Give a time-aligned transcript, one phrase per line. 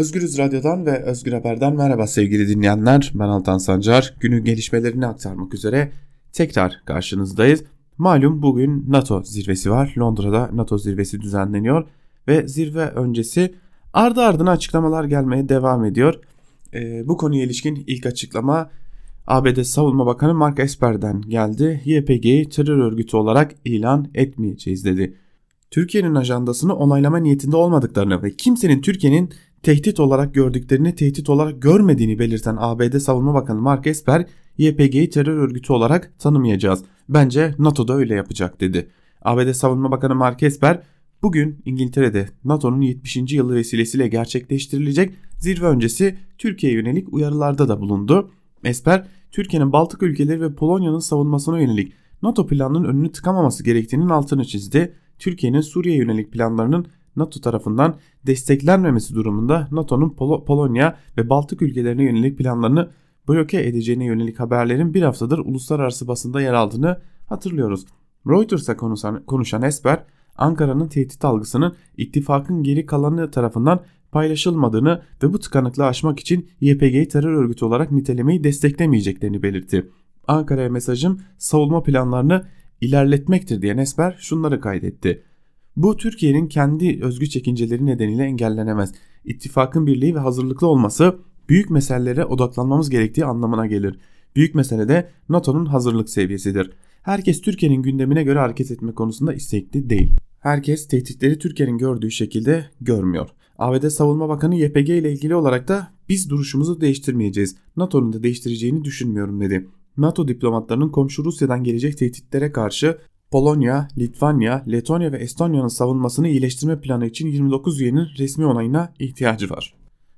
[0.00, 3.12] Özgürüz Radyo'dan ve Özgür Haber'den merhaba sevgili dinleyenler.
[3.14, 4.14] Ben Altan Sancar.
[4.20, 5.92] Günün gelişmelerini aktarmak üzere
[6.32, 7.64] tekrar karşınızdayız.
[7.98, 9.94] Malum bugün NATO zirvesi var.
[9.98, 11.88] Londra'da NATO zirvesi düzenleniyor
[12.28, 13.54] ve zirve öncesi
[13.92, 16.14] ardı ardına açıklamalar gelmeye devam ediyor.
[16.74, 18.70] Ee, bu konuya ilişkin ilk açıklama
[19.26, 21.82] ABD Savunma Bakanı Mark Esper'den geldi.
[21.84, 25.16] YPG'yi terör örgütü olarak ilan etmeyeceğiz dedi.
[25.70, 29.30] Türkiye'nin ajandasını onaylama niyetinde olmadıklarını ve kimsenin Türkiye'nin
[29.62, 34.26] tehdit olarak gördüklerini tehdit olarak görmediğini belirten ABD Savunma Bakanı Mark Esper,
[34.58, 36.84] YPG'yi terör örgütü olarak tanımayacağız.
[37.08, 38.90] Bence NATO da öyle yapacak dedi.
[39.22, 40.82] ABD Savunma Bakanı Mark Esper,
[41.22, 43.16] bugün İngiltere'de NATO'nun 70.
[43.32, 48.30] yılı vesilesiyle gerçekleştirilecek zirve öncesi Türkiye'ye yönelik uyarılarda da bulundu.
[48.64, 54.94] Esper, Türkiye'nin Baltık ülkeleri ve Polonya'nın savunmasına yönelik NATO planının önünü tıkamaması gerektiğinin altını çizdi.
[55.18, 56.86] Türkiye'nin Suriye yönelik planlarının
[57.16, 57.96] NATO tarafından
[58.26, 62.90] desteklenmemesi durumunda NATO'nun Pol Polonya ve Baltık ülkelerine yönelik planlarını
[63.28, 67.84] bloke edeceğine yönelik haberlerin bir haftadır uluslararası basında yer aldığını hatırlıyoruz.
[68.26, 70.04] Reuters'a konuşan, konuşan Esper,
[70.36, 73.80] Ankara'nın tehdit algısının ittifakın geri kalanı tarafından
[74.12, 79.90] paylaşılmadığını ve bu tıkanıklığı aşmak için YPG'yi terör örgütü olarak nitelemeyi desteklemeyeceklerini belirtti.
[80.28, 82.46] Ankara'ya mesajım savunma planlarını
[82.80, 85.22] ilerletmektir diyen Esper şunları kaydetti.
[85.76, 88.92] Bu Türkiye'nin kendi özgü çekinceleri nedeniyle engellenemez.
[89.24, 91.18] İttifakın birliği ve hazırlıklı olması
[91.48, 93.98] büyük meselelere odaklanmamız gerektiği anlamına gelir.
[94.36, 96.70] Büyük mesele de NATO'nun hazırlık seviyesidir.
[97.02, 100.12] Herkes Türkiye'nin gündemine göre hareket etme konusunda istekli değil.
[100.40, 103.28] Herkes tehditleri Türkiye'nin gördüğü şekilde görmüyor.
[103.58, 107.56] ABD Savunma Bakanı YPG ile ilgili olarak da biz duruşumuzu değiştirmeyeceğiz.
[107.76, 109.68] NATO'nun da değiştireceğini düşünmüyorum dedi.
[109.96, 112.98] NATO diplomatlarının komşu Rusya'dan gelecek tehditlere karşı
[113.30, 119.74] Polonya, Litvanya, Letonya ve Estonya'nın savunmasını iyileştirme planı için 29 üyenin resmi onayına ihtiyacı var.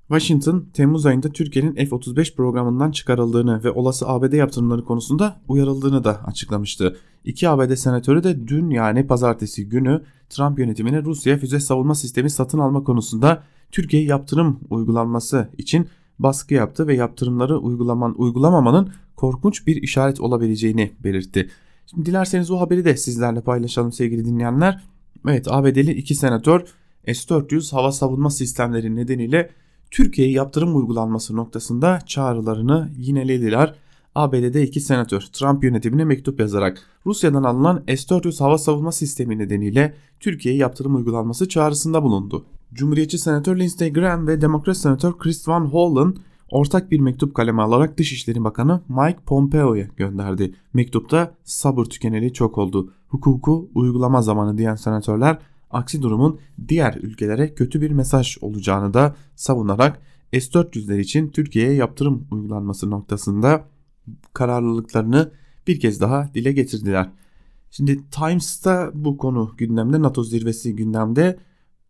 [0.09, 6.97] Washington, Temmuz ayında Türkiye'nin F-35 programından çıkarıldığını ve olası ABD yaptırımları konusunda uyarıldığını da açıklamıştı.
[7.25, 12.59] İki ABD senatörü de dün yani pazartesi günü Trump yönetimine Rusya füze savunma sistemi satın
[12.59, 15.89] alma konusunda Türkiye yaptırım uygulanması için
[16.19, 21.49] baskı yaptı ve yaptırımları uygulaman, uygulamamanın korkunç bir işaret olabileceğini belirtti.
[21.87, 24.83] Şimdi dilerseniz o haberi de sizlerle paylaşalım sevgili dinleyenler.
[25.29, 26.65] Evet ABD'li iki senatör
[27.07, 29.51] S-400 hava savunma sistemleri nedeniyle
[29.91, 33.75] Türkiye'ye yaptırım uygulanması noktasında çağrılarını yinelediler.
[34.15, 40.61] ABD'de iki senatör Trump yönetimine mektup yazarak Rusya'dan alınan S-400 hava savunma sistemi nedeniyle Türkiye'ye
[40.61, 42.47] yaptırım uygulanması çağrısında bulundu.
[42.73, 46.15] Cumhuriyetçi senatör Lindsey Graham ve Demokrat senatör Chris Van Hollen
[46.53, 50.55] ortak bir mektup kaleme alarak Dışişleri Bakanı Mike Pompeo'ya gönderdi.
[50.75, 52.93] Mektupta sabır tükeneli çok oldu.
[53.09, 55.39] Hukuku uygulama zamanı diyen senatörler
[55.71, 60.01] aksi durumun diğer ülkelere kötü bir mesaj olacağını da savunarak
[60.33, 63.65] S-400'ler için Türkiye'ye yaptırım uygulanması noktasında
[64.33, 65.33] kararlılıklarını
[65.67, 67.11] bir kez daha dile getirdiler.
[67.71, 71.39] Şimdi Times'ta bu konu gündemde NATO zirvesi gündemde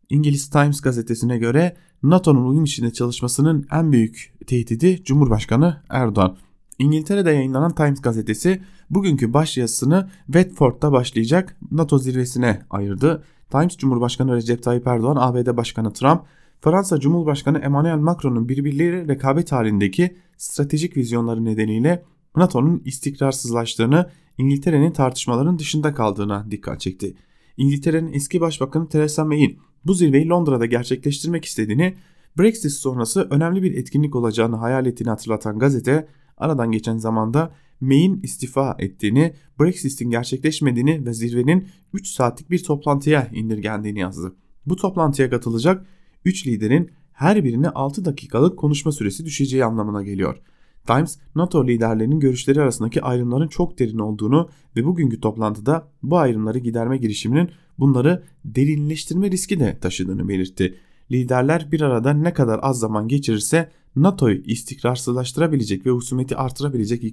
[0.09, 6.37] İngiliz Times gazetesine göre NATO'nun uyum içinde çalışmasının en büyük tehdidi Cumhurbaşkanı Erdoğan.
[6.79, 13.25] İngiltere'de yayınlanan Times gazetesi bugünkü başyazısını Watford'da başlayacak NATO zirvesine ayırdı.
[13.51, 16.23] Times Cumhurbaşkanı Recep Tayyip Erdoğan, ABD Başkanı Trump,
[16.61, 22.05] Fransa Cumhurbaşkanı Emmanuel Macron'un birbirleriyle rekabet halindeki stratejik vizyonları nedeniyle
[22.37, 27.15] NATO'nun istikrarsızlaştığını, İngiltere'nin tartışmaların dışında kaldığına dikkat çekti.
[27.57, 31.95] İngiltere'nin eski başbakanı Theresa May'in bu zirveyi Londra'da gerçekleştirmek istediğini,
[32.39, 38.77] Brexit sonrası önemli bir etkinlik olacağını hayal ettiğini hatırlatan gazete, aradan geçen zamanda May'in istifa
[38.79, 44.35] ettiğini, Brexit'in gerçekleşmediğini ve zirvenin 3 saatlik bir toplantıya indirgendiğini yazdı.
[44.67, 45.87] Bu toplantıya katılacak
[46.25, 50.43] 3 liderin her birine 6 dakikalık konuşma süresi düşeceği anlamına geliyor.
[50.87, 56.97] Times, NATO liderlerinin görüşleri arasındaki ayrımların çok derin olduğunu ve bugünkü toplantıda bu ayrımları giderme
[56.97, 60.75] girişiminin bunları derinleştirme riski de taşıdığını belirtti.
[61.11, 67.05] Liderler bir arada ne kadar az zaman geçirirse NATO'yu istikrarsızlaştırabilecek ve husumeti artırabilecek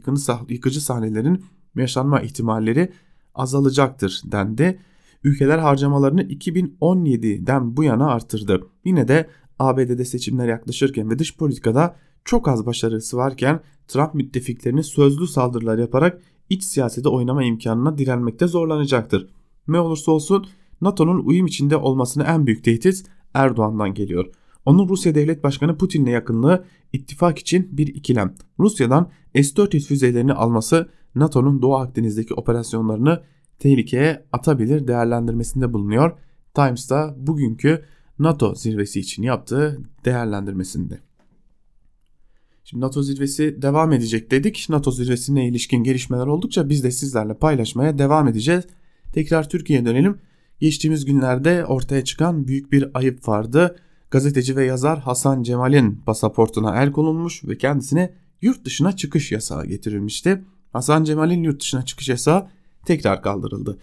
[0.50, 1.46] yıkıcı sahnelerin
[1.76, 2.92] yaşanma ihtimalleri
[3.36, 4.80] azalacaktır dendi.
[5.24, 8.62] Ülkeler harcamalarını 2017'den bu yana artırdı.
[8.86, 9.30] Yine de
[9.60, 11.96] ABD'de seçimler yaklaşırken ve dış politikada
[12.26, 19.30] çok az başarısı varken Trump müttefiklerini sözlü saldırılar yaparak iç siyasete oynama imkanına direnmekte zorlanacaktır.
[19.68, 20.48] Ne olursa olsun
[20.82, 24.26] NATO'nun uyum içinde olmasını en büyük tehdit Erdoğan'dan geliyor.
[24.66, 28.36] Onun Rusya Devlet Başkanı Putin'le yakınlığı ittifak için bir ikilem.
[28.60, 33.24] Rusya'dan S-400 füzelerini alması NATO'nun Doğu Akdeniz'deki operasyonlarını
[33.60, 36.18] tehlikeye atabilir değerlendirmesinde bulunuyor.
[36.54, 37.86] Times'ta bugünkü
[38.20, 41.00] NATO zirvesi için yaptığı değerlendirmesinde.
[42.70, 44.66] Şimdi NATO zirvesi devam edecek dedik.
[44.70, 48.64] NATO zirvesine ilişkin gelişmeler oldukça biz de sizlerle paylaşmaya devam edeceğiz.
[49.14, 50.18] Tekrar Türkiye'ye dönelim.
[50.60, 53.76] Geçtiğimiz günlerde ortaya çıkan büyük bir ayıp vardı.
[54.12, 60.44] Gazeteci ve yazar Hasan Cemal'in pasaportuna el konulmuş ve kendisine yurt dışına çıkış yasağı getirilmişti.
[60.74, 62.48] Hasan Cemal'in yurt dışına çıkış yasağı
[62.86, 63.78] tekrar kaldırıldı.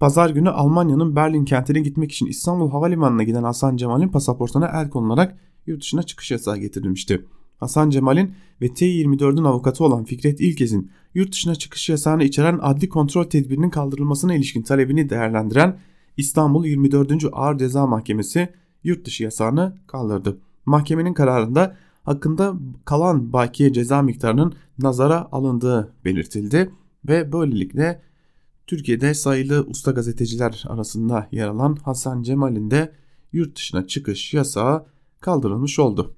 [0.00, 5.38] Pazar günü Almanya'nın Berlin kentine gitmek için İstanbul Havalimanı'na giden Hasan Cemal'in pasaportuna el konularak
[5.66, 7.24] yurt dışına çıkış yasağı getirilmişti.
[7.62, 13.24] Hasan Cemal'in ve T24'ün avukatı olan Fikret İlkez'in yurt dışına çıkış yasağını içeren adli kontrol
[13.24, 15.78] tedbirinin kaldırılmasına ilişkin talebini değerlendiren
[16.16, 17.12] İstanbul 24.
[17.32, 18.48] Ağır Ceza Mahkemesi
[18.84, 20.38] yurt dışı yasağını kaldırdı.
[20.66, 22.54] Mahkemenin kararında hakkında
[22.84, 26.70] kalan bakiye ceza miktarının nazara alındığı belirtildi
[27.08, 28.02] ve böylelikle
[28.66, 32.92] Türkiye'de sayılı usta gazeteciler arasında yer alan Hasan Cemal'in de
[33.32, 34.86] yurt dışına çıkış yasağı
[35.20, 36.14] kaldırılmış oldu.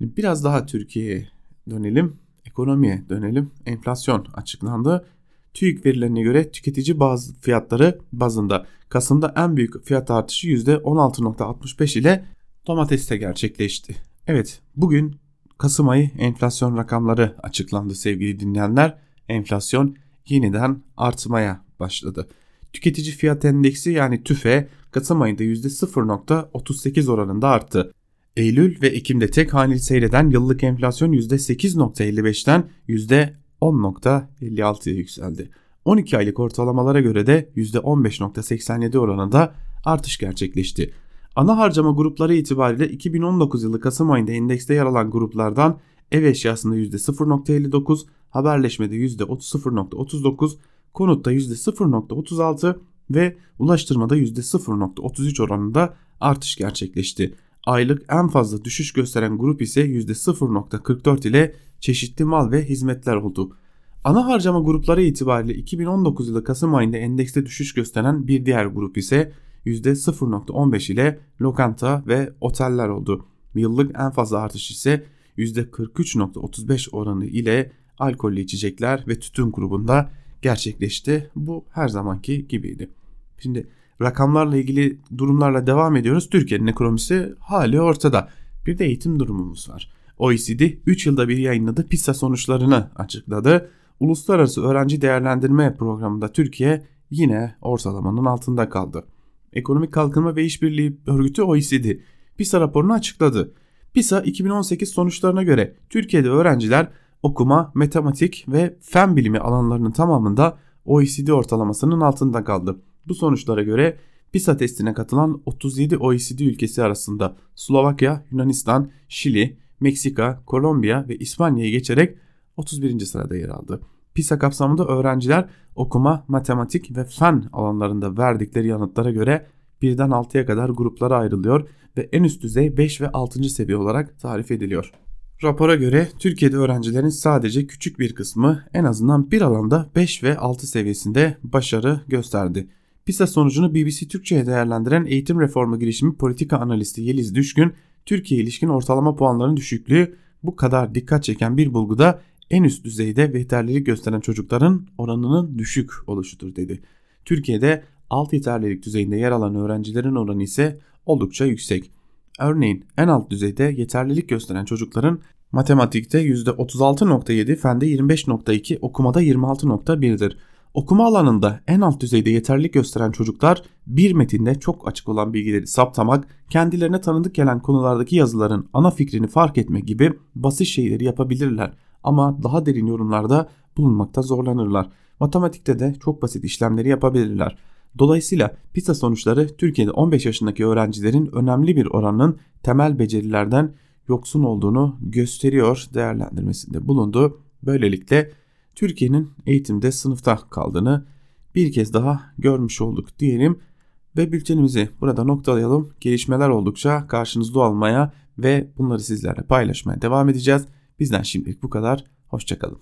[0.00, 1.28] Biraz daha Türkiye'ye
[1.70, 3.50] dönelim, ekonomiye dönelim.
[3.66, 5.06] Enflasyon açıklandı.
[5.54, 12.24] TÜİK verilerine göre tüketici bazı fiyatları bazında Kasım'da en büyük fiyat artışı %16.65 ile
[12.66, 13.96] domateste gerçekleşti.
[14.26, 15.16] Evet bugün
[15.58, 18.98] Kasım ayı enflasyon rakamları açıklandı sevgili dinleyenler.
[19.28, 19.96] Enflasyon
[20.28, 22.28] yeniden artmaya başladı.
[22.72, 27.92] Tüketici fiyat endeksi yani TÜFE Kasım ayında %0.38 oranında arttı.
[28.36, 35.50] Eylül ve Ekim'de tek haneli seyreden yıllık enflasyon %8.55'ten %10.56'ya yükseldi.
[35.84, 39.54] 12 aylık ortalamalara göre de %15.87 oranında
[39.84, 40.92] artış gerçekleşti.
[41.36, 45.78] Ana harcama grupları itibariyle 2019 yılı Kasım ayında endekste yer alan gruplardan
[46.12, 50.52] ev eşyasında %0.59, haberleşmede %0.39,
[50.94, 52.78] konutta %0.36
[53.10, 57.34] ve ulaştırmada %0.33 oranında artış gerçekleşti.
[57.66, 63.56] Aylık en fazla düşüş gösteren grup ise %0.44 ile çeşitli mal ve hizmetler oldu.
[64.04, 69.32] Ana harcama grupları itibariyle 2019 yılı Kasım ayında endekste düşüş gösteren bir diğer grup ise
[69.66, 73.26] %0.15 ile lokanta ve oteller oldu.
[73.54, 75.04] Yıllık en fazla artış ise
[75.38, 80.10] %43.35 oranı ile alkollü içecekler ve tütün grubunda
[80.42, 81.30] gerçekleşti.
[81.36, 82.90] Bu her zamanki gibiydi.
[83.38, 83.66] Şimdi
[84.02, 86.30] rakamlarla ilgili durumlarla devam ediyoruz.
[86.30, 88.28] Türkiye'nin ekonomisi hali ortada.
[88.66, 89.92] Bir de eğitim durumumuz var.
[90.18, 93.70] OECD 3 yılda bir yayınladığı PISA sonuçlarını açıkladı.
[94.00, 99.04] Uluslararası Öğrenci Değerlendirme Programı'nda Türkiye yine ortalamanın altında kaldı.
[99.52, 101.98] Ekonomik Kalkınma ve İşbirliği Örgütü OECD
[102.36, 103.54] PISA raporunu açıkladı.
[103.92, 106.88] PISA 2018 sonuçlarına göre Türkiye'de öğrenciler
[107.22, 112.80] okuma, matematik ve fen bilimi alanlarının tamamında OECD ortalamasının altında kaldı.
[113.08, 113.96] Bu sonuçlara göre
[114.32, 122.18] PISA testine katılan 37 OECD ülkesi arasında Slovakya, Yunanistan, Şili, Meksika, Kolombiya ve İspanya'yı geçerek
[122.56, 123.00] 31.
[123.00, 123.80] sırada yer aldı.
[124.14, 129.46] PISA kapsamında öğrenciler okuma, matematik ve fen alanlarında verdikleri yanıtlara göre
[129.82, 133.44] birden 6'ya kadar gruplara ayrılıyor ve en üst düzey 5 ve 6.
[133.44, 134.92] seviye olarak tarif ediliyor.
[135.42, 140.66] Rapora göre Türkiye'de öğrencilerin sadece küçük bir kısmı en azından bir alanda 5 ve 6
[140.66, 142.68] seviyesinde başarı gösterdi.
[143.06, 147.72] PISA sonucunu BBC Türkçe'ye değerlendiren eğitim reformu girişimi politika analisti Yeliz Düşkün,
[148.06, 152.20] Türkiye ilişkin ortalama puanların düşüklüğü bu kadar dikkat çeken bir bulguda
[152.50, 156.82] en üst düzeyde yeterlilik gösteren çocukların oranının düşük oluşudur dedi.
[157.24, 161.90] Türkiye'de alt yeterlilik düzeyinde yer alan öğrencilerin oranı ise oldukça yüksek.
[162.40, 165.20] Örneğin en alt düzeyde yeterlilik gösteren çocukların
[165.52, 170.36] matematikte %36.7, fende 25.2, okumada 26.1'dir.
[170.76, 176.28] Okuma alanında en alt düzeyde yeterlilik gösteren çocuklar bir metinde çok açık olan bilgileri saptamak,
[176.50, 182.66] kendilerine tanıdık gelen konulardaki yazıların ana fikrini fark etme gibi basit şeyleri yapabilirler ama daha
[182.66, 184.88] derin yorumlarda bulunmakta zorlanırlar.
[185.20, 187.58] Matematikte de çok basit işlemleri yapabilirler.
[187.98, 193.74] Dolayısıyla PISA sonuçları Türkiye'de 15 yaşındaki öğrencilerin önemli bir oranının temel becerilerden
[194.08, 197.40] yoksun olduğunu gösteriyor değerlendirmesinde bulundu.
[197.62, 198.30] Böylelikle
[198.76, 201.06] Türkiye'nin eğitimde sınıfta kaldığını
[201.54, 203.58] bir kez daha görmüş olduk diyelim
[204.16, 205.90] ve bültenimizi burada noktalayalım.
[206.00, 210.66] Gelişmeler oldukça karşınızda olmaya ve bunları sizlerle paylaşmaya devam edeceğiz.
[211.00, 212.04] Bizden şimdilik bu kadar.
[212.28, 212.78] Hoşçakalın.